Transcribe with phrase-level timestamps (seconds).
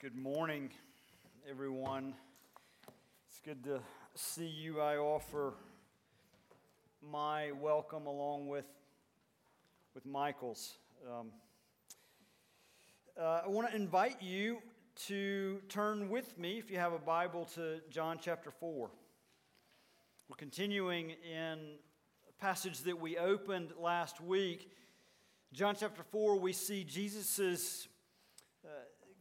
[0.00, 0.70] Good morning,
[1.46, 2.14] everyone.
[3.28, 3.80] It's good to
[4.14, 4.80] see you.
[4.80, 5.52] I offer
[7.06, 8.64] my welcome along with,
[9.94, 10.78] with Michael's.
[11.06, 11.26] Um,
[13.20, 14.62] uh, I want to invite you
[15.08, 18.88] to turn with me, if you have a Bible, to John chapter 4.
[20.30, 21.58] We're continuing in
[22.26, 24.70] a passage that we opened last week.
[25.52, 27.86] John chapter 4, we see Jesus'
[28.64, 28.68] uh,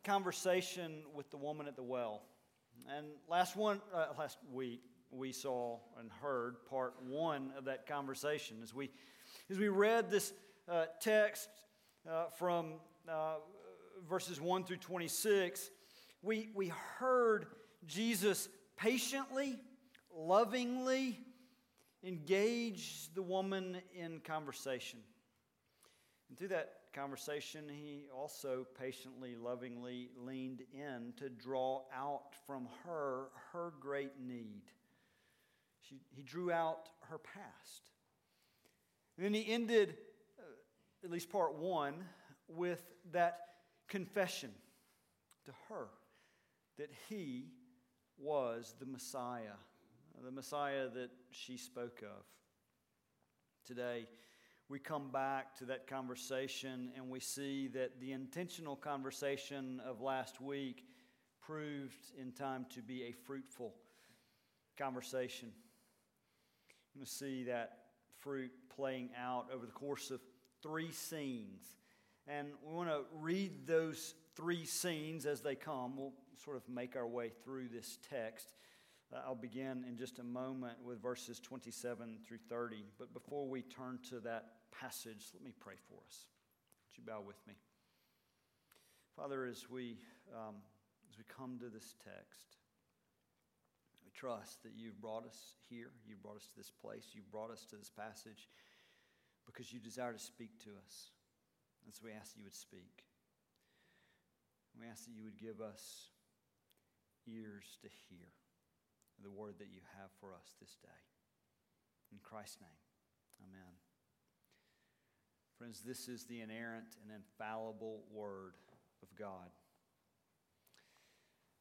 [0.04, 2.24] conversation with the woman at the well.
[2.96, 4.82] And last one, uh, last week,
[5.12, 8.90] we saw and heard part one of that conversation as we,
[9.50, 10.34] as we read this
[10.68, 11.50] uh, text
[12.10, 12.74] uh, from
[13.08, 13.36] uh,
[14.08, 15.70] verses 1 through 26.
[16.22, 17.48] We, we heard
[17.86, 19.58] Jesus patiently,
[20.16, 21.20] lovingly
[22.04, 25.00] engage the woman in conversation.
[26.30, 33.28] And through that conversation, he also patiently, lovingly leaned in to draw out from her
[33.52, 34.64] her great need.
[35.82, 37.92] She, he drew out her past.
[39.18, 39.98] And then he ended,
[40.40, 40.44] uh,
[41.04, 41.96] at least part one,
[42.48, 43.40] with that
[43.88, 44.52] confession
[45.46, 45.88] to her
[46.78, 47.48] that he
[48.18, 49.58] was the Messiah,
[50.24, 52.24] the Messiah that she spoke of.
[53.66, 54.08] Today,
[54.70, 60.40] we come back to that conversation and we see that the intentional conversation of last
[60.40, 60.86] week
[61.42, 63.74] proved in time to be a fruitful
[64.78, 65.50] conversation.
[66.94, 67.80] You're going to see that
[68.20, 70.22] fruit playing out over the course of
[70.62, 71.64] three scenes.
[72.28, 75.98] And we want to read those three scenes as they come.
[75.98, 78.54] We'll sort of make our way through this text.
[79.12, 82.84] Uh, I'll begin in just a moment with verses 27 through 30.
[83.00, 86.26] But before we turn to that passage, let me pray for us.
[86.88, 87.56] Would you bow with me?
[89.16, 89.98] Father, as we,
[90.32, 90.56] um,
[91.12, 92.56] as we come to this text,
[94.04, 97.52] we trust that you've brought us here, you've brought us to this place, you've brought
[97.52, 98.48] us to this passage
[99.46, 101.12] because you desire to speak to us.
[101.86, 103.04] And so we ask that you would speak.
[104.80, 106.14] We ask that you would give us
[107.28, 108.32] ears to hear
[109.22, 111.04] the word that you have for us this day.
[112.12, 112.80] In Christ's name,
[113.44, 113.89] amen.
[115.60, 118.54] Friends, this is the inerrant and infallible Word
[119.04, 119.50] of God.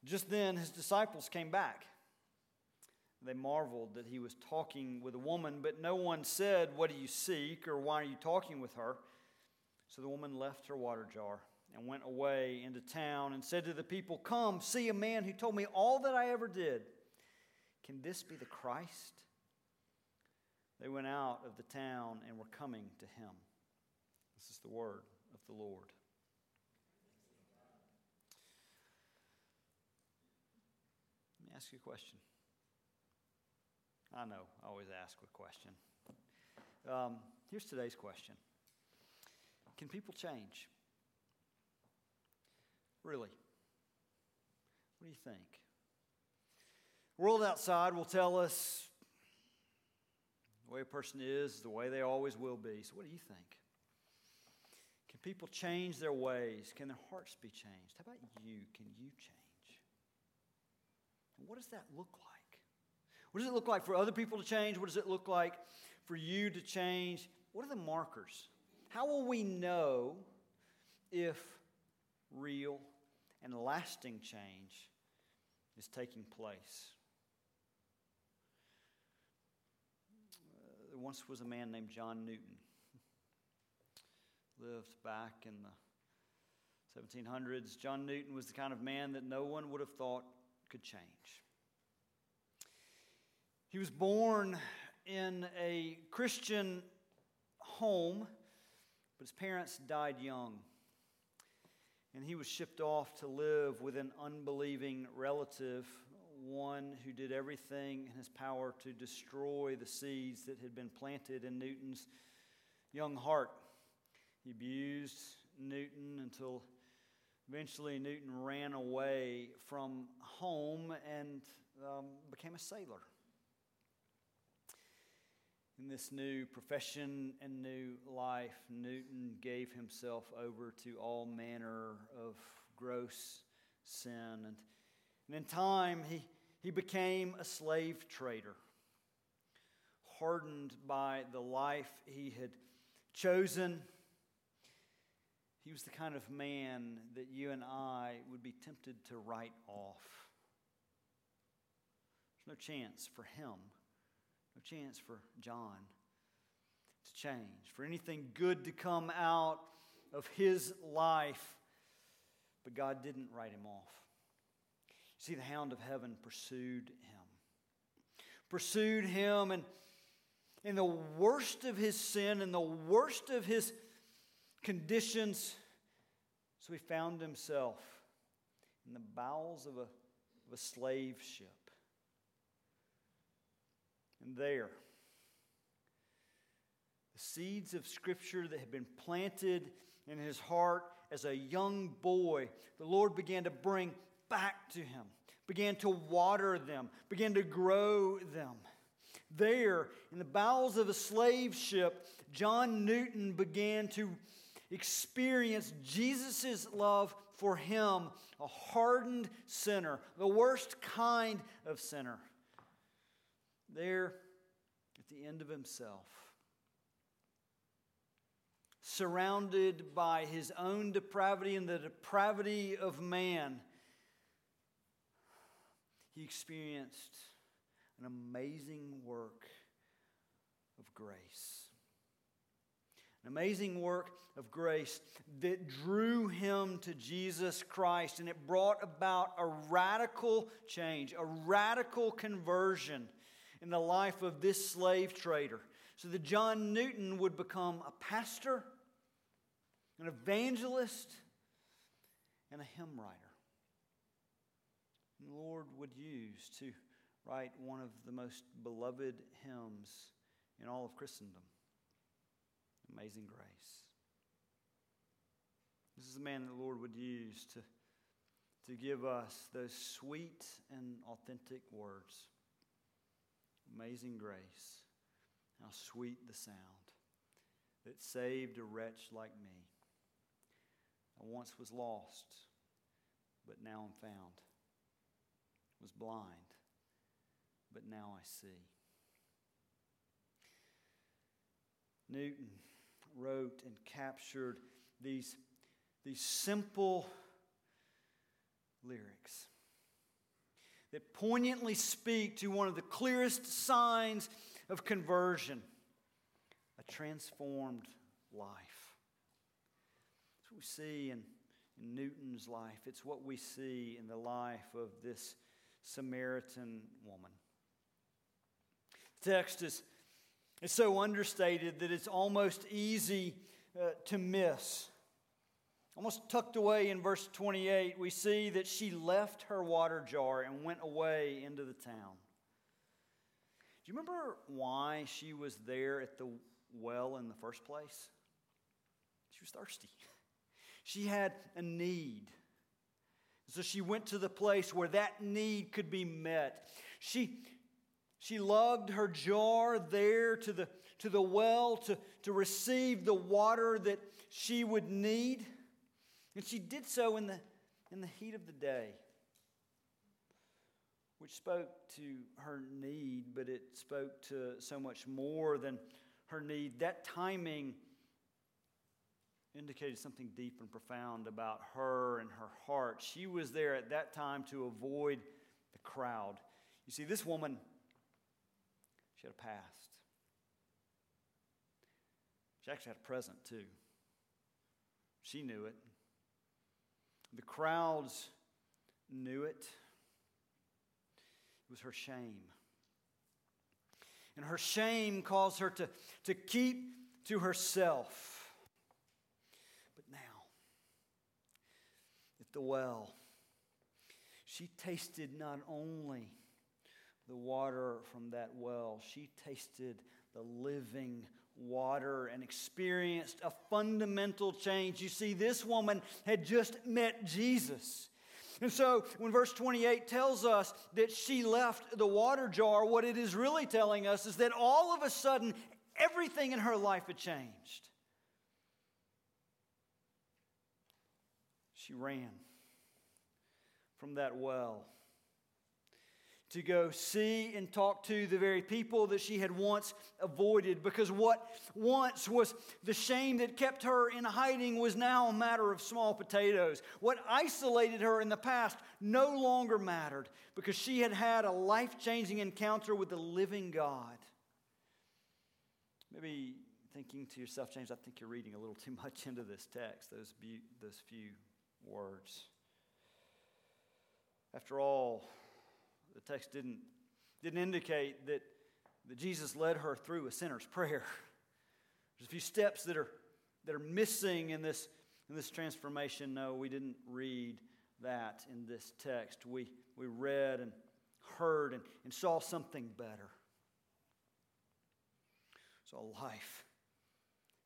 [0.05, 1.85] Just then, his disciples came back.
[3.27, 6.97] They marveled that he was talking with a woman, but no one said, What do
[6.97, 7.67] you seek?
[7.67, 8.95] or Why are you talking with her?
[9.89, 11.41] So the woman left her water jar
[11.75, 15.33] and went away into town and said to the people, Come, see a man who
[15.33, 16.83] told me all that I ever did.
[17.85, 19.15] Can this be the Christ?
[20.81, 23.31] They went out of the town and were coming to him.
[24.39, 25.03] This is the word
[25.35, 25.91] of the Lord.
[31.41, 32.19] Let me ask you a question.
[34.15, 35.73] I know, I always ask a question.
[36.89, 37.17] Um,
[37.51, 38.35] here's today's question
[39.77, 40.69] Can people change?
[43.03, 43.29] Really?
[44.99, 45.61] What do you think?
[47.17, 48.89] The world outside will tell us
[50.69, 52.83] the way a person is, the way they always will be.
[52.83, 53.58] So, what do you think?
[55.19, 56.73] Can people change their ways?
[56.77, 57.95] Can their hearts be changed?
[57.99, 58.59] How about you?
[58.77, 59.81] Can you change?
[61.39, 62.61] And what does that look like?
[63.33, 64.79] What does it look like for other people to change?
[64.79, 65.55] What does it look like
[66.05, 67.29] for you to change?
[67.53, 68.49] What are the markers?
[68.89, 70.17] How will we know
[71.11, 71.37] if
[72.33, 72.79] real
[73.43, 74.89] and lasting change
[75.77, 76.93] is taking place?
[80.45, 82.58] Uh, there once was a man named John Newton
[84.61, 87.79] lived back in the 1700s.
[87.79, 90.25] John Newton was the kind of man that no one would have thought
[90.69, 91.03] could change.
[93.69, 94.57] He was born
[95.07, 96.83] in a Christian
[97.59, 98.27] home,
[99.19, 100.55] but his parents died young.
[102.15, 105.87] And he was shipped off to live with an unbelieving relative,
[106.45, 111.45] one who did everything in his power to destroy the seeds that had been planted
[111.45, 112.09] in Newton's
[112.93, 113.51] young heart.
[114.45, 115.17] He abused
[115.61, 116.63] Newton until
[117.49, 121.41] eventually Newton ran away from home and
[121.85, 123.01] um, became a sailor.
[125.81, 132.35] In this new profession and new life, Newton gave himself over to all manner of
[132.77, 133.43] gross
[133.85, 134.45] sin.
[134.45, 134.57] And,
[135.29, 136.25] and in time, he,
[136.63, 138.57] he became a slave trader,
[140.19, 142.51] hardened by the life he had
[143.13, 143.81] chosen
[145.65, 149.53] he was the kind of man that you and I would be tempted to write
[149.67, 150.29] off.
[152.47, 153.55] There's no chance for him,
[154.57, 155.77] no chance for John
[157.07, 159.59] to change, for anything good to come out
[160.15, 161.55] of his life.
[162.65, 163.95] But God didn't write him off.
[165.19, 167.25] See, the hound of heaven pursued him.
[168.49, 169.65] Pursued him, and
[170.65, 173.73] in the worst of his sin, in the worst of his
[174.63, 175.55] conditions,
[176.61, 177.77] so he found himself
[178.87, 181.47] in the bowels of a, of a slave ship.
[184.25, 184.71] And there,
[187.15, 189.71] the seeds of Scripture that had been planted
[190.07, 193.93] in his heart as a young boy, the Lord began to bring
[194.29, 195.03] back to him,
[195.47, 198.57] began to water them, began to grow them.
[199.37, 204.11] There, in the bowels of a slave ship, John Newton began to
[204.71, 208.11] experience Jesus' love for him,
[208.41, 212.19] a hardened sinner, the worst kind of sinner.
[213.75, 214.15] There,
[214.99, 216.07] at the end of himself,
[218.81, 223.61] surrounded by his own depravity and the depravity of man,
[226.15, 227.17] he experienced
[228.01, 229.47] an amazing work
[230.81, 231.68] of grace.
[233.29, 235.03] Amazing work of grace
[235.43, 242.11] that drew him to Jesus Christ and it brought about a radical change, a radical
[242.11, 243.07] conversion
[243.61, 245.61] in the life of this slave trader.
[245.97, 248.65] So that John Newton would become a pastor,
[250.01, 251.13] an evangelist,
[252.51, 253.13] and a hymn writer.
[255.21, 256.73] And the Lord would use to
[257.27, 259.91] write one of the most beloved hymns
[260.63, 261.43] in all of Christendom
[262.93, 263.49] Amazing Grace.
[265.99, 267.61] This is the man the Lord would use to,
[268.69, 272.29] to give us those sweet and authentic words.
[273.75, 274.85] Amazing grace.
[275.61, 276.57] How sweet the sound
[277.85, 279.67] that saved a wretch like me.
[281.21, 282.27] I once was lost,
[283.45, 284.35] but now I'm found.
[285.83, 286.55] Was blind,
[287.73, 288.67] but now I see.
[292.09, 292.51] Newton
[293.19, 294.59] wrote and captured
[295.01, 295.37] these,
[296.05, 297.07] these simple
[298.85, 299.47] lyrics
[300.93, 304.29] that poignantly speak to one of the clearest signs
[304.71, 305.63] of conversion
[306.79, 307.87] a transformed
[308.33, 308.49] life.
[310.41, 311.23] That's what we see in,
[311.81, 315.35] in Newton's life, it's what we see in the life of this
[315.85, 317.31] Samaritan woman.
[319.23, 319.83] The text is,
[320.63, 323.35] is so understated that it's almost easy
[323.81, 324.89] uh, to miss.
[325.97, 330.63] Almost tucked away in verse 28, we see that she left her water jar and
[330.63, 332.15] went away into the town.
[333.85, 336.29] Do you remember why she was there at the
[336.73, 338.09] well in the first place?
[339.31, 339.89] She was thirsty.
[340.85, 342.29] She had a need.
[343.51, 346.67] So she went to the place where that need could be met.
[346.99, 347.41] She,
[348.19, 350.69] she lugged her jar there to the,
[350.99, 355.47] to the well to, to receive the water that she would need.
[356.35, 357.39] And she did so in the,
[357.93, 358.91] in the heat of the day,
[361.19, 362.03] which spoke to
[362.37, 365.79] her need, but it spoke to so much more than
[366.27, 366.79] her need.
[366.81, 367.75] That timing
[369.59, 373.01] indicated something deep and profound about her and her heart.
[373.01, 375.21] She was there at that time to avoid
[375.73, 376.37] the crowd.
[376.87, 377.59] You see, this woman,
[379.21, 379.89] she had a past.
[382.65, 383.65] She actually had a present, too.
[385.23, 385.75] She knew it.
[387.35, 388.31] The crowds
[389.11, 389.67] knew it.
[391.67, 392.45] It was her shame.
[394.37, 395.89] And her shame caused her to,
[396.25, 396.77] to keep
[397.27, 398.47] to herself.
[399.97, 400.19] But now,
[402.41, 403.15] at the well,
[404.47, 406.31] she tasted not only
[407.29, 410.01] the water from that well, she tasted
[410.35, 411.23] the living
[411.57, 415.03] water and experienced a fundamental change.
[415.03, 418.09] You see, this woman had just met Jesus.
[418.61, 423.17] And so, when verse 28 tells us that she left the water jar, what it
[423.17, 425.55] is really telling us is that all of a sudden,
[425.97, 427.89] everything in her life had changed.
[431.75, 432.31] She ran
[433.99, 434.87] from that well
[436.51, 441.13] to go see and talk to the very people that she had once avoided because
[441.13, 445.83] what once was the shame that kept her in hiding was now a matter of
[445.83, 446.83] small potatoes.
[447.01, 451.99] What isolated her in the past no longer mattered because she had had a life
[451.99, 454.17] changing encounter with the living God.
[456.15, 456.55] Maybe
[456.95, 460.11] thinking to yourself, James, I think you're reading a little too much into this text,
[460.11, 461.29] those, be- those few
[461.85, 462.45] words.
[464.55, 465.29] After all,
[466.19, 466.79] the text didn't,
[467.43, 468.43] didn't indicate that,
[469.09, 471.05] that Jesus led her through a sinner's prayer.
[472.19, 473.09] There's a few steps that are,
[473.67, 474.89] that are missing in this,
[475.31, 476.35] in this transformation.
[476.35, 477.57] No, we didn't read
[478.03, 479.47] that in this text.
[479.47, 480.73] We, we read and
[481.39, 483.31] heard and, and saw something better.
[485.85, 486.65] So a life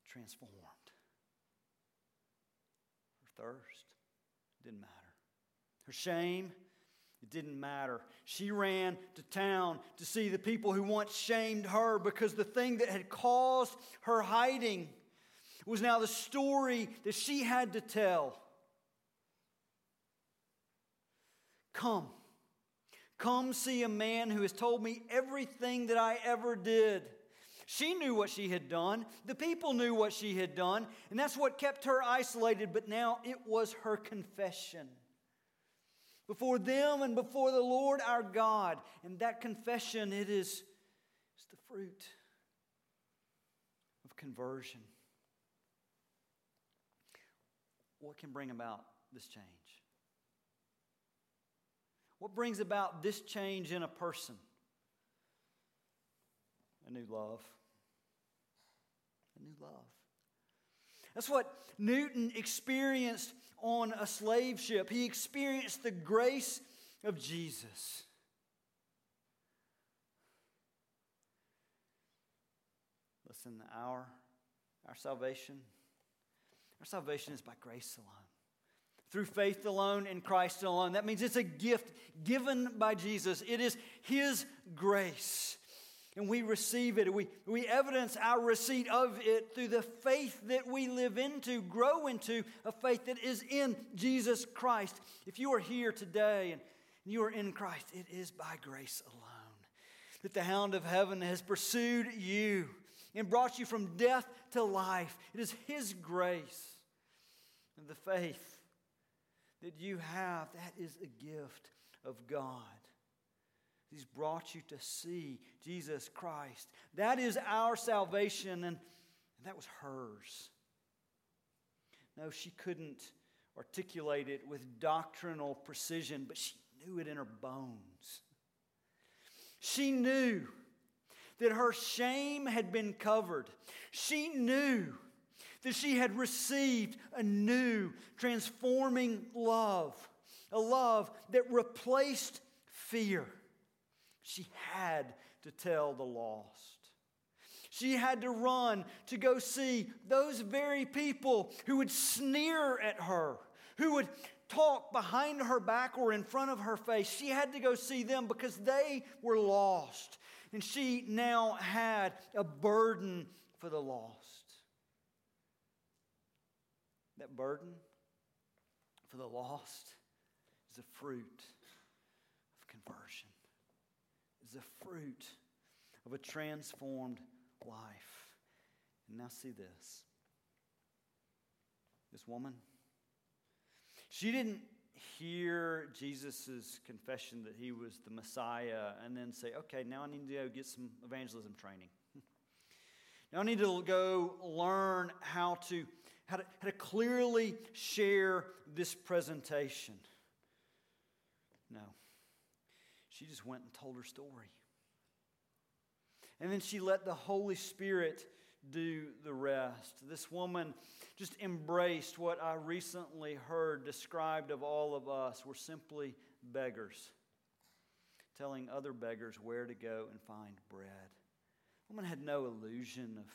[0.07, 0.53] transformed.
[3.23, 3.85] Her thirst
[4.63, 4.91] didn't matter.
[5.87, 6.51] Her shame
[7.23, 8.01] it didn't matter.
[8.25, 12.79] She ran to town to see the people who once shamed her because the thing
[12.79, 14.89] that had caused her hiding
[15.65, 18.37] was now the story that she had to tell.
[21.71, 22.07] Come.
[23.17, 27.03] Come see a man who has told me everything that I ever did.
[27.65, 29.05] She knew what she had done.
[29.25, 30.85] The people knew what she had done.
[31.09, 32.73] And that's what kept her isolated.
[32.73, 34.89] But now it was her confession
[36.33, 38.79] before them and before the Lord our God.
[39.03, 42.03] And that confession, it is, is the fruit
[44.03, 44.79] of conversion.
[47.99, 48.81] What can bring about
[49.13, 49.45] this change?
[52.17, 54.33] What brings about this change in a person?
[56.87, 57.43] A new love.
[59.39, 59.85] A new love.
[61.13, 64.89] That's what Newton experienced on a slave ship.
[64.89, 66.61] He experienced the grace
[67.03, 68.03] of Jesus.
[73.27, 74.05] Listen, our,
[74.87, 75.55] our salvation,
[76.79, 78.09] our salvation is by grace alone.
[79.09, 80.93] Through faith alone in Christ alone.
[80.93, 83.43] That means it's a gift given by Jesus.
[83.47, 85.57] It is His grace
[86.15, 87.13] and we receive it.
[87.13, 92.07] We, we evidence our receipt of it through the faith that we live into, grow
[92.07, 94.99] into, a faith that is in Jesus Christ.
[95.25, 96.61] If you are here today and
[97.05, 99.23] you are in Christ, it is by grace alone
[100.23, 102.69] that the hound of heaven has pursued you
[103.13, 105.15] and brought you from death to life.
[105.33, 106.77] It is His grace
[107.77, 108.57] and the faith
[109.61, 110.47] that you have.
[110.53, 111.71] That is a gift
[112.05, 112.61] of God.
[113.93, 116.67] He's brought you to see Jesus Christ.
[116.95, 118.77] That is our salvation, and,
[119.45, 120.49] that was hers.
[122.17, 123.01] No, she couldn't
[123.55, 128.21] articulate it with doctrinal precision, but she knew it in her bones.
[129.59, 130.47] She knew
[131.39, 133.47] that her shame had been covered.
[133.91, 134.93] She knew
[135.63, 139.95] that she had received a new, transforming love,
[140.51, 143.25] a love that replaced fear.
[144.23, 145.13] She had
[145.43, 146.83] to tell the lost.
[147.69, 153.35] She had to run to go see those very people who would sneer at her,
[153.77, 154.07] who would
[154.47, 157.09] talk behind her back or in front of her face.
[157.09, 160.17] She had to go see them because they were lost.
[160.53, 163.25] And she now had a burden
[163.59, 164.17] for the lost.
[167.17, 167.73] That burden
[169.09, 169.95] for the lost
[170.71, 171.41] is a fruit
[172.61, 173.32] of conversion
[174.55, 175.25] a fruit
[176.05, 177.19] of a transformed
[177.65, 178.27] life.
[179.09, 180.03] And now see this.
[182.11, 182.53] This woman,
[184.09, 184.59] she didn't
[185.17, 190.27] hear Jesus' confession that he was the Messiah and then say, okay, now I need
[190.27, 191.89] to go get some evangelism training.
[193.33, 195.85] now I need to go learn how to,
[196.25, 198.45] how to, how to clearly share
[198.75, 199.95] this presentation.
[201.71, 201.81] No.
[203.13, 204.47] She just went and told her story.
[206.39, 208.25] And then she let the Holy Spirit
[208.71, 210.07] do the rest.
[210.09, 210.73] This woman
[211.15, 215.43] just embraced what I recently heard described of all of us.
[215.45, 217.11] We're simply beggars,
[218.37, 220.87] telling other beggars where to go and find bread.
[221.87, 223.25] The woman had no illusion of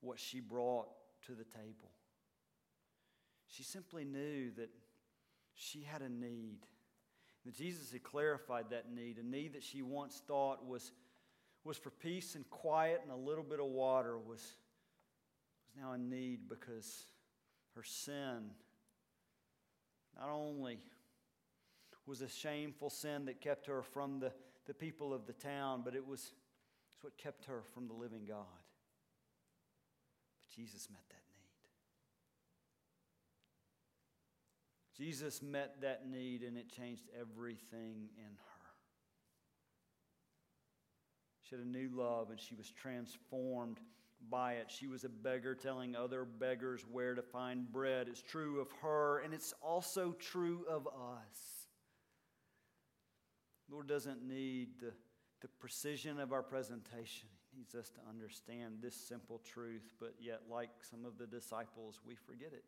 [0.00, 0.88] what she brought
[1.26, 1.92] to the table.
[3.46, 4.70] She simply knew that
[5.54, 6.58] she had a need
[7.54, 10.92] Jesus had clarified that need, a need that she once thought was,
[11.64, 14.40] was for peace and quiet and a little bit of water was,
[15.64, 17.06] was now a need because
[17.74, 18.50] her sin
[20.18, 20.78] not only
[22.06, 24.32] was a shameful sin that kept her from the,
[24.66, 26.32] the people of the town, but it was
[26.98, 28.44] it's what kept her from the living God.
[30.40, 31.38] But Jesus met that need.
[34.98, 38.58] Jesus met that need, and it changed everything in her.
[41.42, 43.78] She had a new love, and she was transformed
[44.28, 44.66] by it.
[44.68, 48.08] She was a beggar telling other beggars where to find bread.
[48.08, 51.68] It's true of her, and it's also true of us.
[53.70, 54.92] Lord doesn't need the,
[55.40, 57.28] the precision of our presentation.
[57.52, 62.00] He needs us to understand this simple truth, but yet, like some of the disciples,
[62.04, 62.64] we forget it.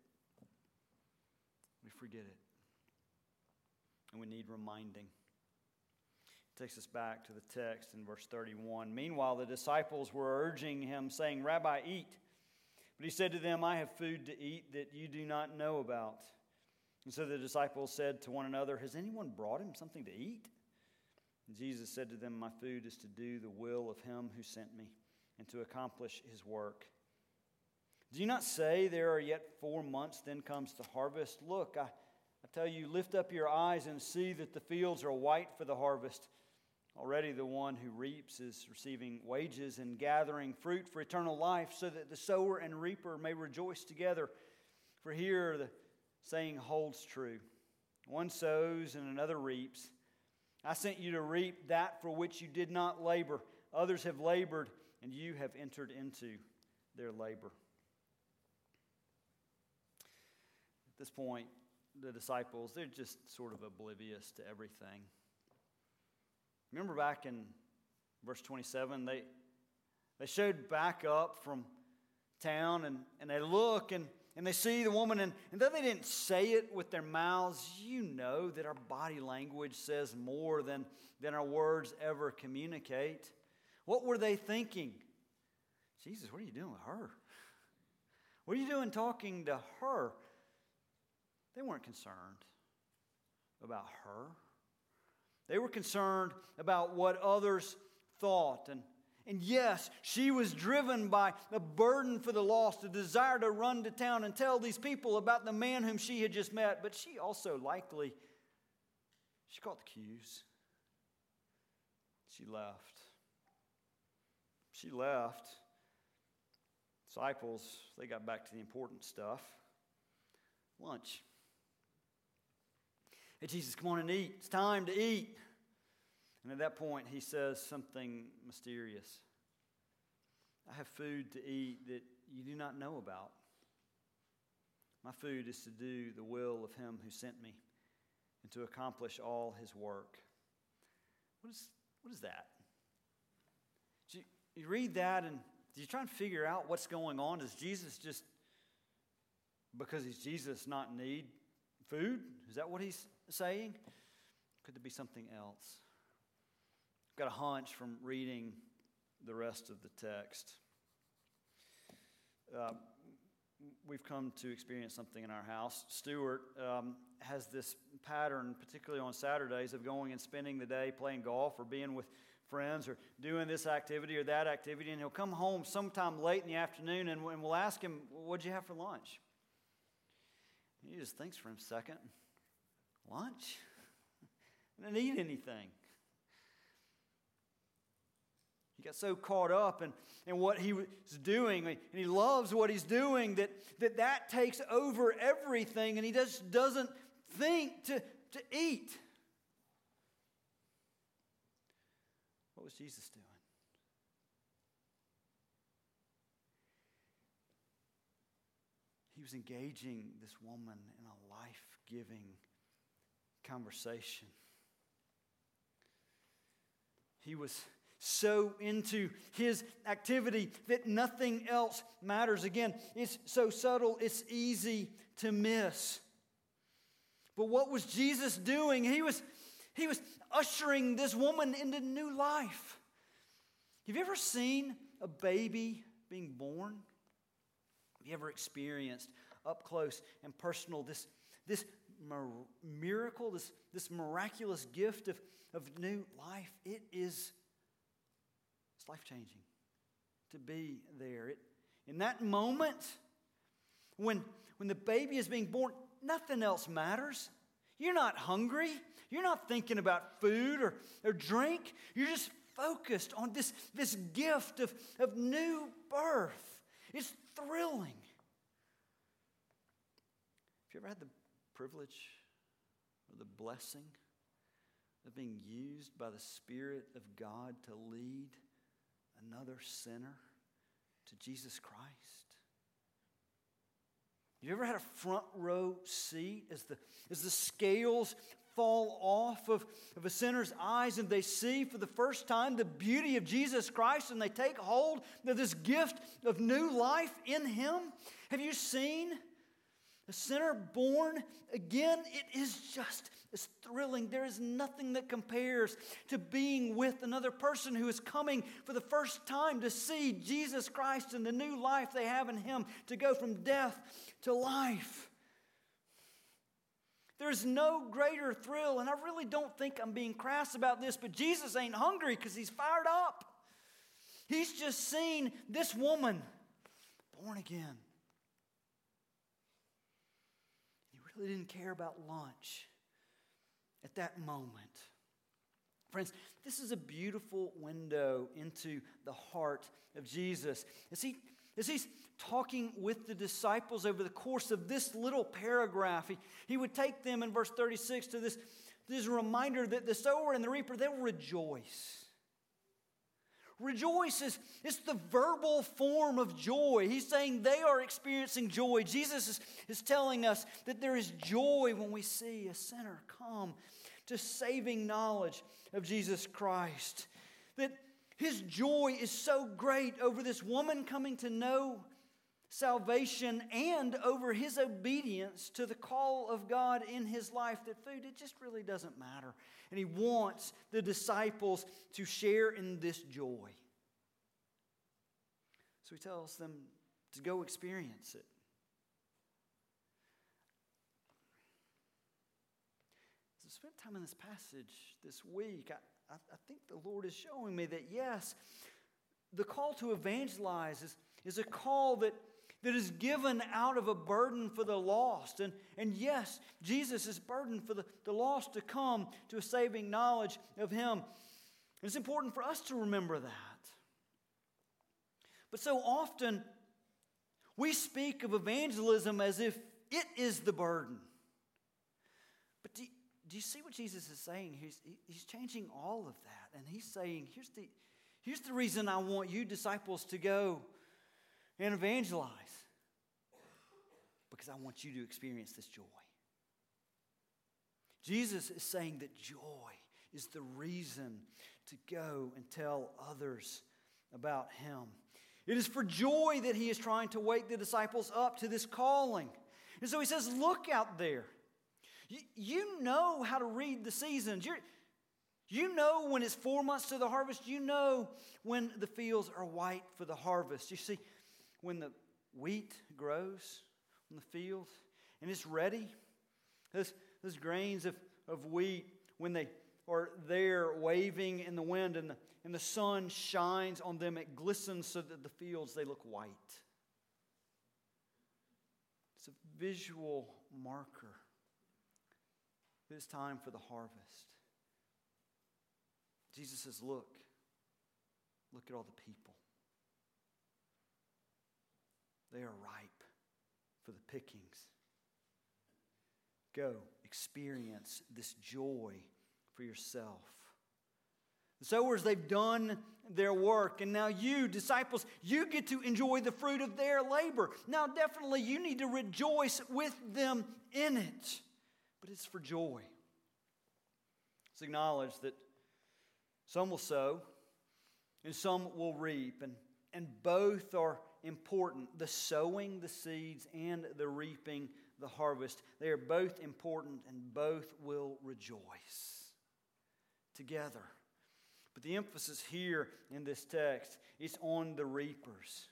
[1.83, 2.37] We forget it.
[4.13, 8.95] And we need reminding It takes us back to the text in verse 31.
[8.95, 12.17] Meanwhile, the disciples were urging him, saying, Rabbi, eat.
[12.99, 15.79] But he said to them, I have food to eat that you do not know
[15.79, 16.17] about.
[17.05, 20.49] And so the disciples said to one another, Has anyone brought him something to eat?
[21.49, 24.43] And Jesus said to them, My food is to do the will of him who
[24.43, 24.91] sent me
[25.39, 26.85] and to accomplish his work.
[28.13, 31.41] Do you not say there are yet four months, then comes the harvest?
[31.43, 35.13] Look, I, I tell you, lift up your eyes and see that the fields are
[35.13, 36.29] white for the harvest.
[36.97, 41.89] Already the one who reaps is receiving wages and gathering fruit for eternal life, so
[41.89, 44.29] that the sower and reaper may rejoice together.
[45.03, 45.71] For here the
[46.25, 47.39] saying holds true
[48.11, 49.91] one sows and another reaps.
[50.65, 53.41] I sent you to reap that for which you did not labor.
[53.73, 54.69] Others have labored,
[55.03, 56.37] and you have entered into
[56.97, 57.53] their labor.
[60.87, 61.47] At this point,
[62.03, 65.01] the disciples, they're just sort of oblivious to everything.
[66.73, 67.47] Remember back in
[68.25, 69.23] verse 27, they,
[70.21, 71.65] they showed back up from
[72.43, 75.81] town and, and they look and, and they see the woman, and, and though they
[75.81, 80.85] didn't say it with their mouths, you know that our body language says more than,
[81.23, 83.31] than our words ever communicate.
[83.87, 84.93] What were they thinking?
[86.05, 87.11] Jesus, what are you doing with her?
[88.45, 90.13] What are you doing talking to her?
[91.57, 92.45] They weren't concerned
[93.63, 94.27] about her.
[95.49, 97.77] They were concerned about what others
[98.21, 98.69] thought.
[98.69, 98.83] And,
[99.27, 103.85] and yes, she was driven by a burden for the lost, a desire to run
[103.85, 106.83] to town and tell these people about the man whom she had just met.
[106.83, 108.13] But she also likely,
[109.49, 110.45] she caught the cues.
[112.29, 113.01] She left.
[114.71, 115.47] She left.
[117.09, 119.43] Disciples, they got back to the important stuff
[120.83, 121.23] lunch.
[123.41, 124.35] Hey, Jesus, come on and eat.
[124.37, 125.35] It's time to eat.
[126.43, 129.21] And at that point, he says something mysterious
[130.71, 133.31] I have food to eat that you do not know about.
[135.05, 137.55] My food is to do the will of him who sent me
[138.43, 140.19] and to accomplish all his work.
[141.41, 141.69] What is,
[142.03, 142.47] what is that?
[144.11, 144.21] You,
[144.55, 145.39] you read that and
[145.75, 147.39] you try and figure out what's going on?
[147.39, 148.23] Does Jesus just,
[149.77, 151.25] because he's Jesus, not need
[151.89, 152.21] food?
[152.49, 153.75] Is that what he's saying?
[154.65, 155.81] Could there be something else?
[157.13, 158.53] I've got a hunch from reading
[159.27, 160.55] the rest of the text.
[162.57, 162.73] Uh,
[163.87, 165.85] we've come to experience something in our house.
[165.89, 171.23] Stuart um, has this pattern, particularly on Saturdays, of going and spending the day playing
[171.23, 172.07] golf or being with
[172.49, 174.91] friends or doing this activity or that activity.
[174.91, 178.53] And he'll come home sometime late in the afternoon and, we'll ask him, What'd you
[178.53, 179.21] have for lunch?
[180.89, 181.99] He just thinks for a second
[183.09, 183.59] lunch?
[184.85, 185.69] I didn't eat anything.
[188.77, 189.93] He got so caught up in,
[190.27, 190.87] in what he was
[191.23, 196.13] doing, and he loves what he's doing, that that, that takes over everything, and he
[196.13, 196.89] just doesn't
[197.39, 198.01] think to,
[198.33, 198.97] to eat.
[202.55, 203.25] What was Jesus doing?
[209.15, 212.25] He was engaging this woman in a life giving
[213.51, 214.29] conversation.
[217.21, 217.61] He was
[217.99, 222.45] so into his activity that nothing else matters.
[222.45, 226.01] Again, it's so subtle, it's easy to miss.
[227.37, 228.85] But what was Jesus doing?
[228.85, 229.23] He was,
[229.75, 230.01] he was
[230.33, 232.79] ushering this woman into new life.
[233.87, 236.77] Have you ever seen a baby being born?
[237.99, 239.11] Have you ever experienced
[239.45, 241.07] up close and personal this,
[241.47, 241.65] this
[242.63, 245.21] miracle, this, this miraculous gift of,
[245.55, 246.51] of new life?
[246.65, 247.33] It is
[248.81, 249.43] it's life changing
[250.31, 251.29] to be there.
[251.29, 251.39] It,
[251.87, 252.87] in that moment,
[253.97, 254.25] when,
[254.59, 257.29] when the baby is being born, nothing else matters.
[257.79, 258.71] You're not hungry.
[259.11, 261.75] You're not thinking about food or, or drink.
[261.95, 266.59] You're just focused on this, this gift of, of new birth.
[266.95, 267.93] It's thrilling.
[270.63, 271.07] Have you ever had the
[271.61, 272.09] privilege
[273.11, 273.85] or the blessing
[275.07, 278.31] of being used by the Spirit of God to lead
[279.29, 280.17] another sinner
[281.11, 281.85] to Jesus Christ?
[284.41, 286.79] You ever had a front row seat as the,
[287.11, 288.15] as the scales
[288.57, 289.67] fall off of,
[289.99, 293.69] of a sinner's eyes and they see for the first time the beauty of Jesus
[293.69, 297.75] Christ and they take hold of this gift of new life in Him?
[298.31, 299.11] Have you seen
[300.11, 301.23] a sinner born
[301.55, 302.01] again?
[302.13, 304.09] It is just is thrilling.
[304.09, 305.77] There is nothing that compares
[306.09, 310.69] to being with another person who is coming for the first time to see Jesus
[310.69, 313.81] Christ and the new life they have in Him, to go from death
[314.23, 315.09] to life.
[317.21, 321.13] There's no greater thrill, and I really don't think I'm being crass about this, but
[321.13, 323.25] Jesus ain't hungry because He's fired up.
[324.27, 326.23] He's just seen this woman
[327.23, 327.77] born again.
[331.21, 332.67] He really didn't care about lunch
[333.85, 334.55] at that moment.
[335.91, 336.15] Friends,
[336.47, 340.65] this is a beautiful window into the heart of Jesus.
[340.91, 341.19] As, he,
[341.59, 341.87] as he's
[342.19, 347.05] talking with the disciples over the course of this little paragraph, he, he would take
[347.05, 348.39] them in verse 36 to this,
[348.89, 352.07] this reminder that the sower and the reaper, they'll rejoice.
[353.61, 356.87] Rejoice is it's the verbal form of joy.
[356.89, 358.85] He's saying they are experiencing joy.
[358.85, 363.53] Jesus is, is telling us that there is joy when we see a sinner come
[364.07, 365.43] to saving knowledge
[365.75, 367.07] of Jesus Christ.
[367.57, 367.73] That
[368.17, 371.85] his joy is so great over this woman coming to know
[372.51, 378.05] salvation and over his obedience to the call of God in his life that food,
[378.05, 379.35] it just really doesn't matter.
[379.71, 383.51] And he wants the disciples to share in this joy.
[385.85, 386.53] So he tells them
[387.15, 388.27] to go experience it.
[393.39, 397.05] As I spent time in this passage this week, I, I, I think the Lord
[397.05, 398.35] is showing me that yes,
[399.33, 402.15] the call to evangelize is, is a call that
[402.63, 405.41] that is given out of a burden for the lost.
[405.41, 409.91] And, and yes, Jesus is burdened for the, the lost to come to a saving
[409.91, 411.03] knowledge of Him.
[411.83, 413.31] It's important for us to remember that.
[415.51, 416.45] But so often,
[417.57, 419.59] we speak of evangelism as if
[419.91, 420.99] it is the burden.
[422.63, 422.85] But do,
[423.29, 424.59] do you see what Jesus is saying?
[424.61, 426.59] He's, he's changing all of that.
[426.59, 427.69] And he's saying, here's the,
[428.21, 430.61] here's the reason I want you disciples to go
[431.61, 432.27] and evangelize
[434.31, 435.83] because I want you to experience this joy.
[438.03, 439.39] Jesus is saying that joy
[440.15, 441.19] is the reason
[441.69, 443.63] to go and tell others
[444.15, 444.85] about Him.
[445.47, 448.65] It is for joy that He is trying to wake the disciples up to this
[448.65, 449.29] calling.
[449.81, 451.27] And so He says, Look out there.
[452.35, 454.45] You, know how to read the seasons.
[454.45, 454.59] You're,
[455.49, 457.47] you know when it's four months to the harvest.
[457.47, 458.09] You know
[458.43, 460.73] when the fields are white for the harvest.
[460.73, 460.99] You see,
[461.63, 461.91] when the
[462.37, 463.63] wheat grows
[464.11, 464.69] in the field
[465.21, 465.89] and it's ready,
[466.73, 466.93] those,
[467.23, 467.95] those grains of,
[468.29, 468.87] of wheat,
[469.19, 469.49] when they
[469.89, 474.35] are there waving in the wind and the, and the sun shines on them, it
[474.35, 476.29] glistens so that the fields, they look white.
[479.19, 480.29] It's a visual
[480.63, 481.21] marker
[482.97, 484.27] it's time for the harvest.
[486.35, 487.07] Jesus says, Look,
[488.53, 489.35] look at all the people.
[492.33, 493.03] They are ripe
[493.85, 494.67] for the pickings.
[496.55, 498.95] Go, experience this joy
[499.55, 500.23] for yourself.
[501.61, 502.79] The sowers, they've done
[503.15, 503.81] their work.
[503.81, 507.51] And now, you, disciples, you get to enjoy the fruit of their labor.
[507.67, 511.41] Now, definitely, you need to rejoice with them in it,
[512.01, 512.81] but it's for joy.
[514.53, 515.35] It's acknowledged that
[516.47, 517.21] some will sow
[518.25, 519.53] and some will reap, and,
[519.93, 524.69] and both are important the sowing the seeds and the reaping
[525.01, 525.63] the harvest.
[525.81, 529.33] They are both important and both will rejoice
[530.35, 530.83] together.
[531.75, 535.67] But the emphasis here in this text is on the reapers.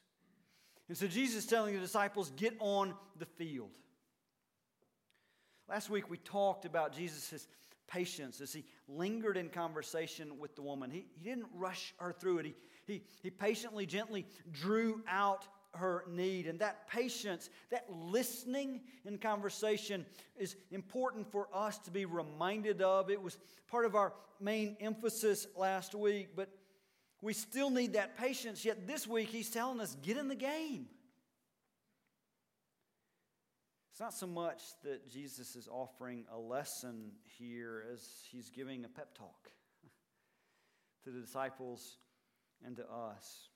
[0.89, 3.77] And so Jesus is telling the disciples, get on the field.
[5.69, 7.47] Last week we talked about Jesus'
[7.87, 10.91] patience as he lingered in conversation with the woman.
[10.91, 12.55] He, he didn't rush her through it, he,
[12.89, 16.47] he, he patiently, gently drew out her need.
[16.47, 20.05] And that patience, that listening in conversation
[20.37, 23.11] is important for us to be reminded of.
[23.11, 26.49] It was part of our main emphasis last week, but
[27.21, 28.65] we still need that patience.
[28.65, 30.87] Yet this week, he's telling us get in the game.
[33.91, 38.89] It's not so much that Jesus is offering a lesson here as he's giving a
[38.89, 39.51] pep talk
[41.05, 41.97] to the disciples
[42.65, 43.49] and to us.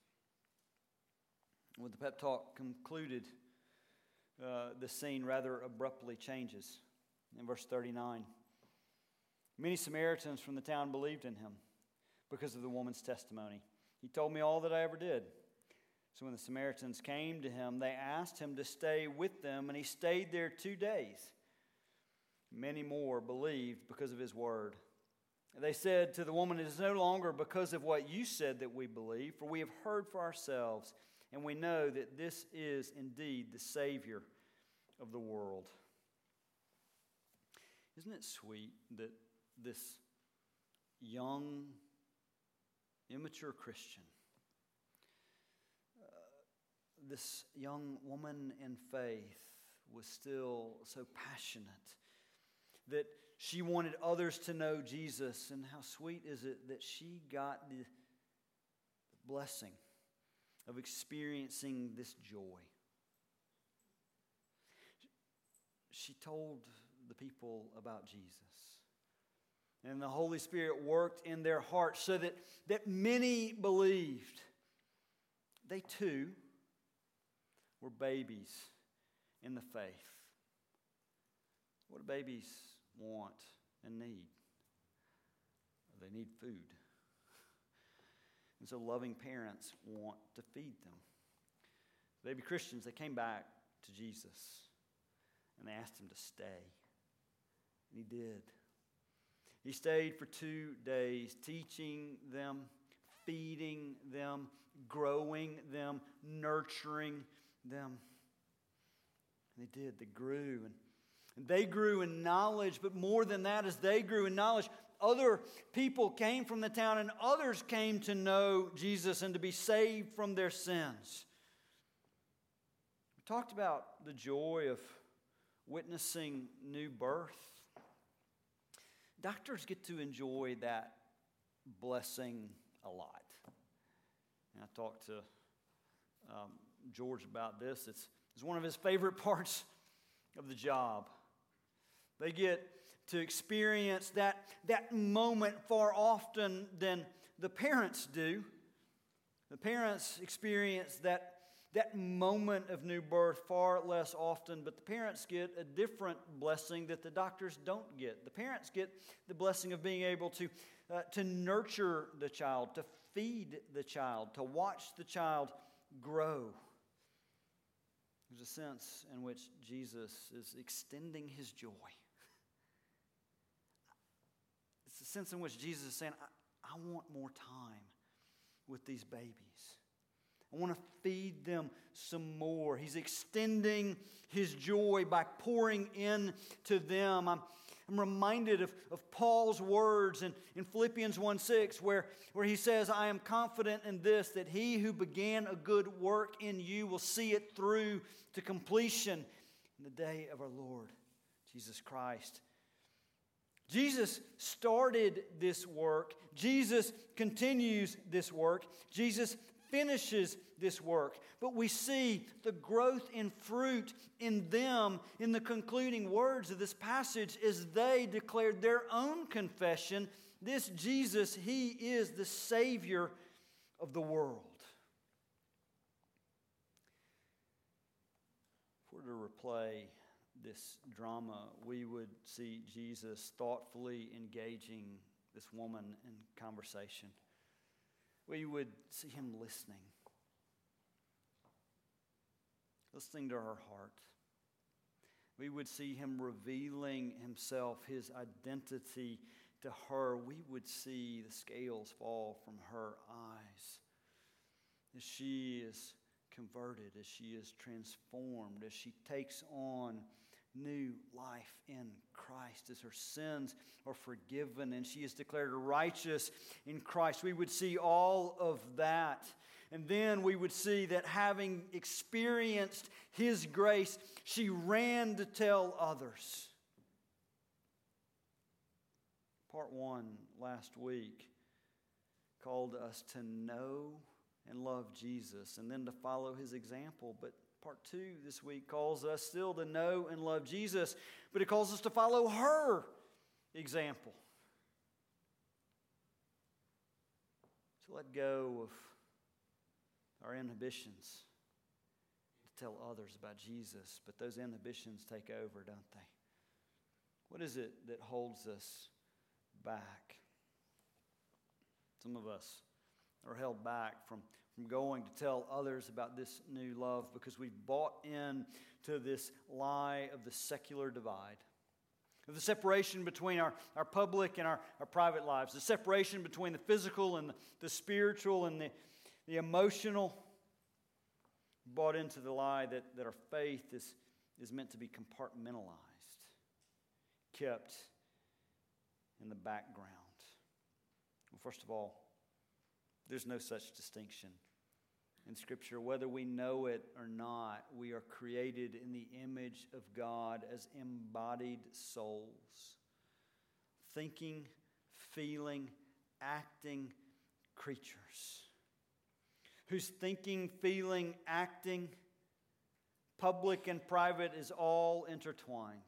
[1.77, 3.23] When the pep talk concluded,
[4.43, 6.79] uh, the scene rather abruptly changes.
[7.39, 8.23] In verse 39,
[9.57, 11.53] many Samaritans from the town believed in him
[12.29, 13.61] because of the woman's testimony.
[14.01, 15.23] He told me all that I ever did.
[16.15, 19.77] So when the Samaritans came to him, they asked him to stay with them, and
[19.77, 21.17] he stayed there two days.
[22.55, 24.75] Many more believed because of his word.
[25.59, 28.73] They said to the woman, It is no longer because of what you said that
[28.73, 30.93] we believe, for we have heard for ourselves,
[31.31, 34.23] and we know that this is indeed the Savior
[34.99, 35.65] of the world.
[37.97, 39.11] Isn't it sweet that
[39.63, 39.97] this
[40.99, 41.65] young,
[43.09, 44.03] immature Christian,
[46.01, 46.05] uh,
[47.07, 49.37] this young woman in faith,
[49.93, 51.67] was still so passionate
[52.87, 53.05] that
[53.43, 55.49] she wanted others to know Jesus.
[55.51, 57.83] And how sweet is it that she got the
[59.27, 59.73] blessing
[60.65, 62.61] of experiencing this joy?
[65.91, 66.59] She told
[67.09, 68.31] the people about Jesus.
[69.83, 74.39] And the Holy Spirit worked in their hearts so that, that many believed.
[75.67, 76.29] They too
[77.81, 78.53] were babies
[79.43, 79.91] in the faith.
[81.89, 82.47] What do babies
[82.99, 83.43] want
[83.85, 84.27] and need.
[86.01, 86.73] They need food.
[88.59, 90.93] And so loving parents want to feed them.
[92.23, 93.45] Baby Christians, they came back
[93.85, 94.69] to Jesus
[95.59, 96.63] and they asked him to stay.
[97.91, 98.41] And he did.
[99.63, 102.61] He stayed for two days, teaching them,
[103.25, 104.47] feeding them,
[104.89, 107.23] growing them, nurturing
[107.65, 107.97] them.
[109.55, 109.99] And they did.
[109.99, 110.73] They grew and
[111.37, 114.69] they grew in knowledge, but more than that, as they grew in knowledge,
[115.01, 115.41] other
[115.73, 120.15] people came from the town and others came to know Jesus and to be saved
[120.15, 121.25] from their sins.
[123.17, 124.79] We talked about the joy of
[125.67, 127.31] witnessing new birth.
[129.21, 130.93] Doctors get to enjoy that
[131.81, 132.49] blessing
[132.85, 133.23] a lot.
[134.53, 135.13] And I talked to
[136.29, 136.51] um,
[136.91, 137.87] George about this.
[137.87, 139.63] It's, it's one of his favorite parts
[140.37, 141.07] of the job.
[142.23, 142.65] They get
[143.07, 147.05] to experience that, that moment far often than
[147.37, 148.45] the parents do.
[149.51, 151.33] The parents experience that,
[151.73, 156.87] that moment of new birth far less often, but the parents get a different blessing
[156.87, 158.23] that the doctors don't get.
[158.23, 158.89] The parents get
[159.27, 160.47] the blessing of being able to,
[160.93, 165.49] uh, to nurture the child, to feed the child, to watch the child
[165.99, 166.51] grow.
[168.29, 171.69] There's a sense in which Jesus is extending his joy
[174.93, 177.79] It's a sense in which Jesus is saying, I, I want more time
[178.67, 179.33] with these babies.
[180.51, 182.77] I want to feed them some more.
[182.77, 183.95] He's extending
[184.29, 186.33] his joy by pouring in
[186.65, 187.27] to them.
[187.27, 187.39] I'm,
[187.87, 192.89] I'm reminded of, of Paul's words in, in Philippians 1 6, where, where he says,
[192.89, 196.99] I am confident in this, that he who began a good work in you will
[196.99, 198.01] see it through
[198.33, 199.25] to completion
[199.77, 200.89] in the day of our Lord
[201.51, 202.41] Jesus Christ.
[203.69, 206.13] Jesus started this work.
[206.35, 208.65] Jesus continues this work.
[208.91, 209.35] Jesus
[209.69, 211.17] finishes this work.
[211.41, 216.73] But we see the growth in fruit in them in the concluding words of this
[216.73, 220.07] passage as they declared their own confession
[220.43, 223.11] this Jesus, He is the Savior
[223.79, 224.41] of the world.
[228.85, 229.83] If we're to replay
[230.43, 234.85] this drama, we would see Jesus thoughtfully engaging
[235.33, 237.09] this woman in conversation.
[238.27, 239.83] We would see him listening,
[242.93, 243.91] listening to her heart.
[245.39, 249.19] We would see him revealing himself, his identity
[249.63, 250.17] to her.
[250.17, 253.79] We would see the scales fall from her eyes
[254.95, 255.93] as she is
[256.33, 259.97] converted, as she is transformed, as she takes on
[260.55, 266.31] new life in Christ as her sins are forgiven and she is declared righteous
[266.65, 267.23] in Christ.
[267.23, 269.25] We would see all of that
[269.73, 276.47] And then we would see that having experienced His grace, she ran to tell others.
[279.51, 280.05] Part one
[280.39, 281.27] last week
[282.43, 283.93] called us to know
[284.47, 287.15] and love Jesus and then to follow His example.
[287.19, 290.95] But part two this week calls us still to know and love Jesus,
[291.31, 292.83] but it calls us to follow her
[293.55, 294.11] example.
[297.87, 298.69] To let go of
[300.25, 301.23] our inhibitions
[302.43, 305.99] to tell others about Jesus, but those inhibitions take over, don't they?
[307.29, 308.89] What is it that holds us
[309.65, 310.17] back?
[312.01, 312.61] Some of us
[313.27, 314.19] are held back from,
[314.55, 318.45] from going to tell others about this new love because we've bought in
[318.85, 321.37] to this lie of the secular divide
[322.27, 326.53] of the separation between our, our public and our, our private lives, the separation between
[326.53, 328.69] the physical and the, the spiritual and the,
[329.27, 330.13] the emotional,
[331.65, 333.95] bought into the lie that, that our faith is,
[334.41, 336.21] is meant to be compartmentalized,
[337.37, 337.73] kept
[339.21, 339.89] in the background.
[341.31, 342.02] Well, first of all,
[343.09, 344.29] there's no such distinction
[345.27, 345.79] in Scripture.
[345.79, 350.67] Whether we know it or not, we are created in the image of God as
[350.79, 352.77] embodied souls,
[353.93, 354.47] thinking,
[355.13, 355.69] feeling,
[356.21, 356.91] acting
[357.55, 358.43] creatures
[359.73, 361.89] whose thinking, feeling, acting,
[363.17, 365.79] public and private is all intertwined.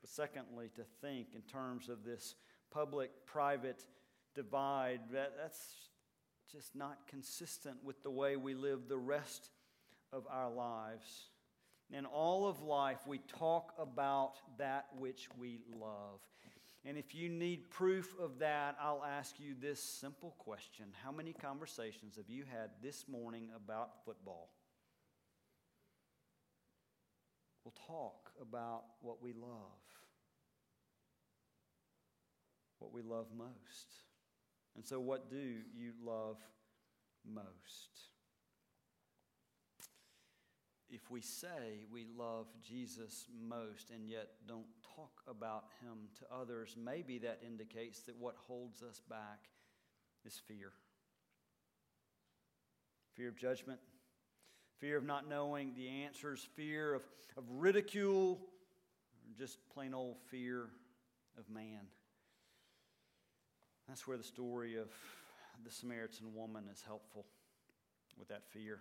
[0.00, 2.34] But secondly, to think in terms of this
[2.70, 3.84] public private
[4.34, 5.62] divide, that, that's
[6.50, 9.50] just not consistent with the way we live the rest
[10.12, 11.28] of our lives.
[11.92, 16.20] In all of life, we talk about that which we love.
[16.86, 21.32] And if you need proof of that, I'll ask you this simple question How many
[21.32, 24.50] conversations have you had this morning about football?
[27.64, 29.80] We'll talk about what we love,
[32.78, 34.03] what we love most.
[34.76, 35.36] And so, what do
[35.76, 36.36] you love
[37.24, 38.10] most?
[40.94, 46.76] if we say we love Jesus most and yet don't talk about him to others,
[46.82, 49.40] maybe that indicates that what holds us back
[50.24, 50.72] is fear.
[53.14, 53.80] Fear of judgment,
[54.78, 57.02] fear of not knowing the answers, fear of,
[57.36, 58.40] of ridicule,
[59.36, 60.68] just plain old fear
[61.36, 61.80] of man.
[63.88, 64.88] That's where the story of
[65.64, 67.26] the Samaritan woman is helpful
[68.18, 68.80] with that fear.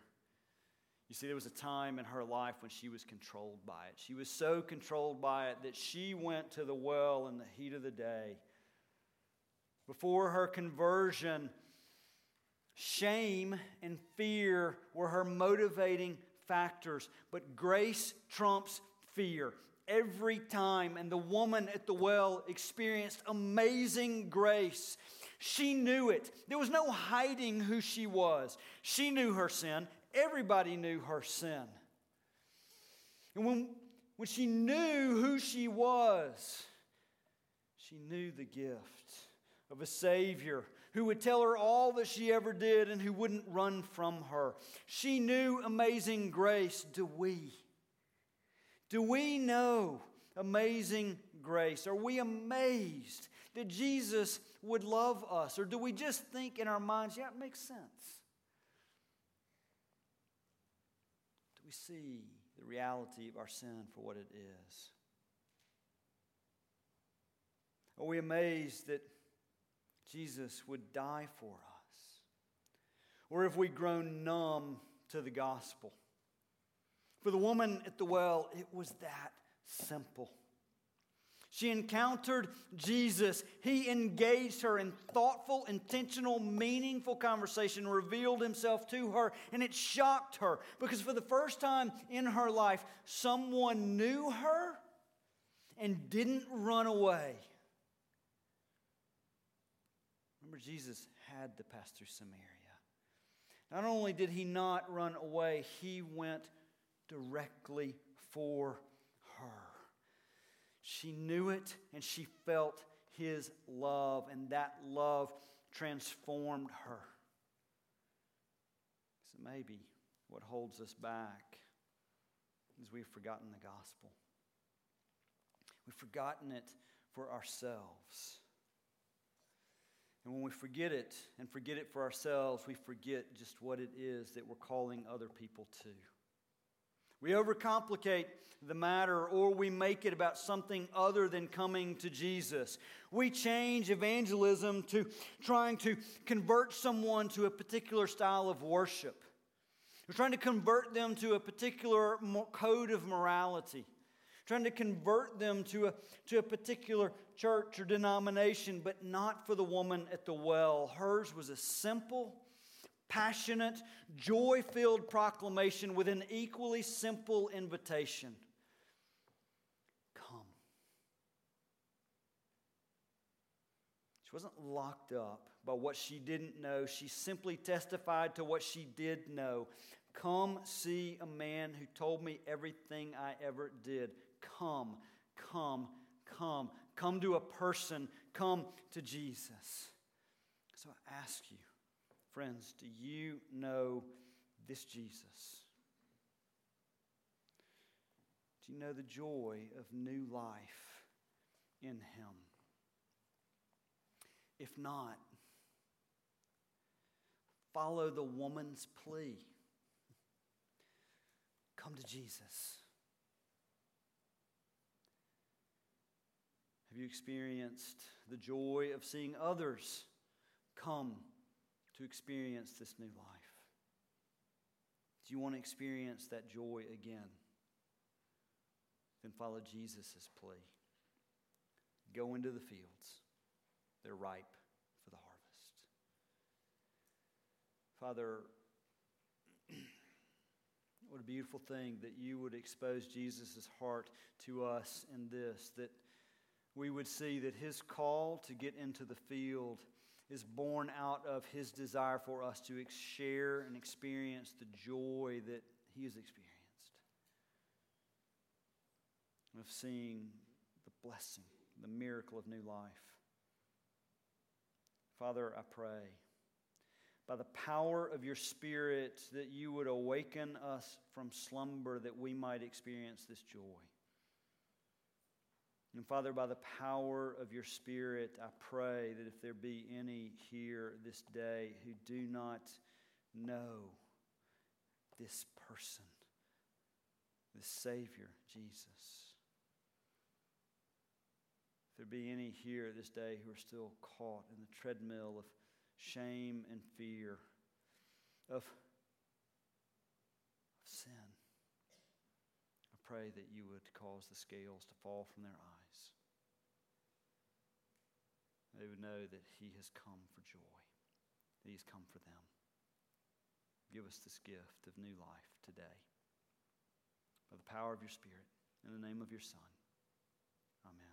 [1.10, 3.96] You see, there was a time in her life when she was controlled by it.
[3.98, 7.74] She was so controlled by it that she went to the well in the heat
[7.74, 8.38] of the day.
[9.86, 11.50] Before her conversion,
[12.74, 18.80] shame and fear were her motivating factors, but grace trumps
[19.14, 19.54] fear
[19.88, 20.98] every time.
[20.98, 24.98] And the woman at the well experienced amazing grace.
[25.40, 26.32] She knew it.
[26.48, 28.58] There was no hiding who she was.
[28.82, 29.88] She knew her sin.
[30.14, 31.64] Everybody knew her sin.
[33.36, 33.70] And when,
[34.18, 36.64] when she knew who she was,
[37.78, 38.80] she knew the gift
[39.72, 43.44] of a Savior who would tell her all that she ever did and who wouldn't
[43.48, 44.54] run from her.
[44.86, 46.86] She knew amazing grace.
[46.94, 47.54] Do we?
[48.94, 50.04] Do we know
[50.38, 51.88] amazing grace?
[51.88, 55.58] Are we amazed that Jesus would love us?
[55.58, 57.80] Or do we just think in our minds, yeah, it makes sense?
[61.56, 62.26] Do we see
[62.56, 64.92] the reality of our sin for what it is?
[68.00, 69.02] Are we amazed that
[70.08, 71.98] Jesus would die for us?
[73.32, 74.78] Or have we grown numb
[75.10, 75.94] to the gospel?
[77.24, 79.32] For the woman at the well, it was that
[79.66, 80.30] simple.
[81.50, 83.44] She encountered Jesus.
[83.62, 90.38] He engaged her in thoughtful, intentional, meaningful conversation, revealed himself to her, and it shocked
[90.38, 94.74] her because for the first time in her life, someone knew her
[95.78, 97.36] and didn't run away.
[100.42, 102.40] Remember, Jesus had to pass through Samaria.
[103.72, 106.44] Not only did he not run away, he went
[107.08, 107.96] directly
[108.32, 108.80] for
[109.40, 109.50] her.
[110.82, 115.30] She knew it and she felt his love, and that love
[115.72, 117.00] transformed her.
[119.32, 119.86] So maybe
[120.30, 121.60] what holds us back
[122.82, 124.12] is we've forgotten the gospel.
[125.86, 126.70] We've forgotten it
[127.14, 128.40] for ourselves.
[130.26, 133.92] And when we forget it and forget it for ourselves, we forget just what it
[133.98, 135.90] is that we're calling other people to.
[137.24, 138.26] We overcomplicate
[138.68, 142.78] the matter or we make it about something other than coming to Jesus.
[143.12, 145.06] We change evangelism to
[145.42, 145.96] trying to
[146.26, 149.24] convert someone to a particular style of worship.
[150.06, 152.18] We're trying to convert them to a particular
[152.52, 153.86] code of morality,
[154.46, 155.94] trying to convert them to a,
[156.26, 160.92] to a particular church or denomination, but not for the woman at the well.
[160.98, 162.36] Hers was a simple,
[163.14, 163.80] passionate,
[164.16, 168.36] joy filled proclamation with an equally simple invitation
[170.16, 170.48] Come.
[174.24, 176.88] She wasn't locked up by what she didn't know.
[176.88, 179.68] She simply testified to what she did know.
[180.14, 184.12] Come see a man who told me everything I ever did.
[184.60, 184.96] Come,
[185.52, 185.88] come,
[186.38, 186.70] come.
[186.96, 188.08] Come to a person.
[188.34, 189.90] Come to Jesus.
[190.76, 191.58] So I ask you,
[192.34, 194.04] friends, do you know
[194.68, 195.66] this Jesus?
[198.66, 201.06] Do you know the joy of new life
[201.82, 202.34] in Him?
[204.60, 205.18] If not,
[207.74, 209.40] follow the woman's plea.
[211.76, 212.78] Come to Jesus.
[216.90, 220.06] Have you experienced the joy of seeing others
[220.76, 221.16] come
[222.04, 223.54] experience this new life?
[225.28, 227.30] Do you want to experience that joy again?
[229.22, 230.58] Then follow Jesus' plea.
[232.14, 233.22] Go into the fields,
[234.04, 234.52] they're ripe
[235.04, 235.72] for the harvest.
[238.00, 238.42] Father,
[241.10, 244.10] what a beautiful thing that you would expose Jesus' heart
[244.46, 245.90] to us in this, that
[246.76, 249.80] we would see that his call to get into the field
[250.30, 255.64] is born out of his desire for us to share and experience the joy that
[255.96, 256.54] he has experienced
[259.60, 260.28] of seeing
[260.86, 261.44] the blessing,
[261.82, 262.92] the miracle of new life.
[265.20, 266.10] Father, I pray
[267.28, 272.34] by the power of your Spirit that you would awaken us from slumber that we
[272.34, 273.80] might experience this joy.
[275.96, 280.32] And Father, by the power of your Spirit, I pray that if there be any
[280.50, 282.62] here this day who do not
[283.36, 283.92] know
[285.20, 286.06] this person,
[287.56, 289.36] this Savior, Jesus,
[291.92, 295.46] if there be any here this day who are still caught in the treadmill of
[295.96, 297.38] shame and fear,
[298.50, 298.64] of, of
[300.84, 301.14] sin,
[302.92, 305.73] I pray that you would cause the scales to fall from their eyes.
[308.74, 310.74] They would know that He has come for joy,
[311.64, 312.42] that He's come for them.
[313.94, 315.98] Give us this gift of new life today.
[317.54, 318.50] By the power of your Spirit,
[318.82, 319.70] in the name of your Son.
[320.90, 321.13] Amen.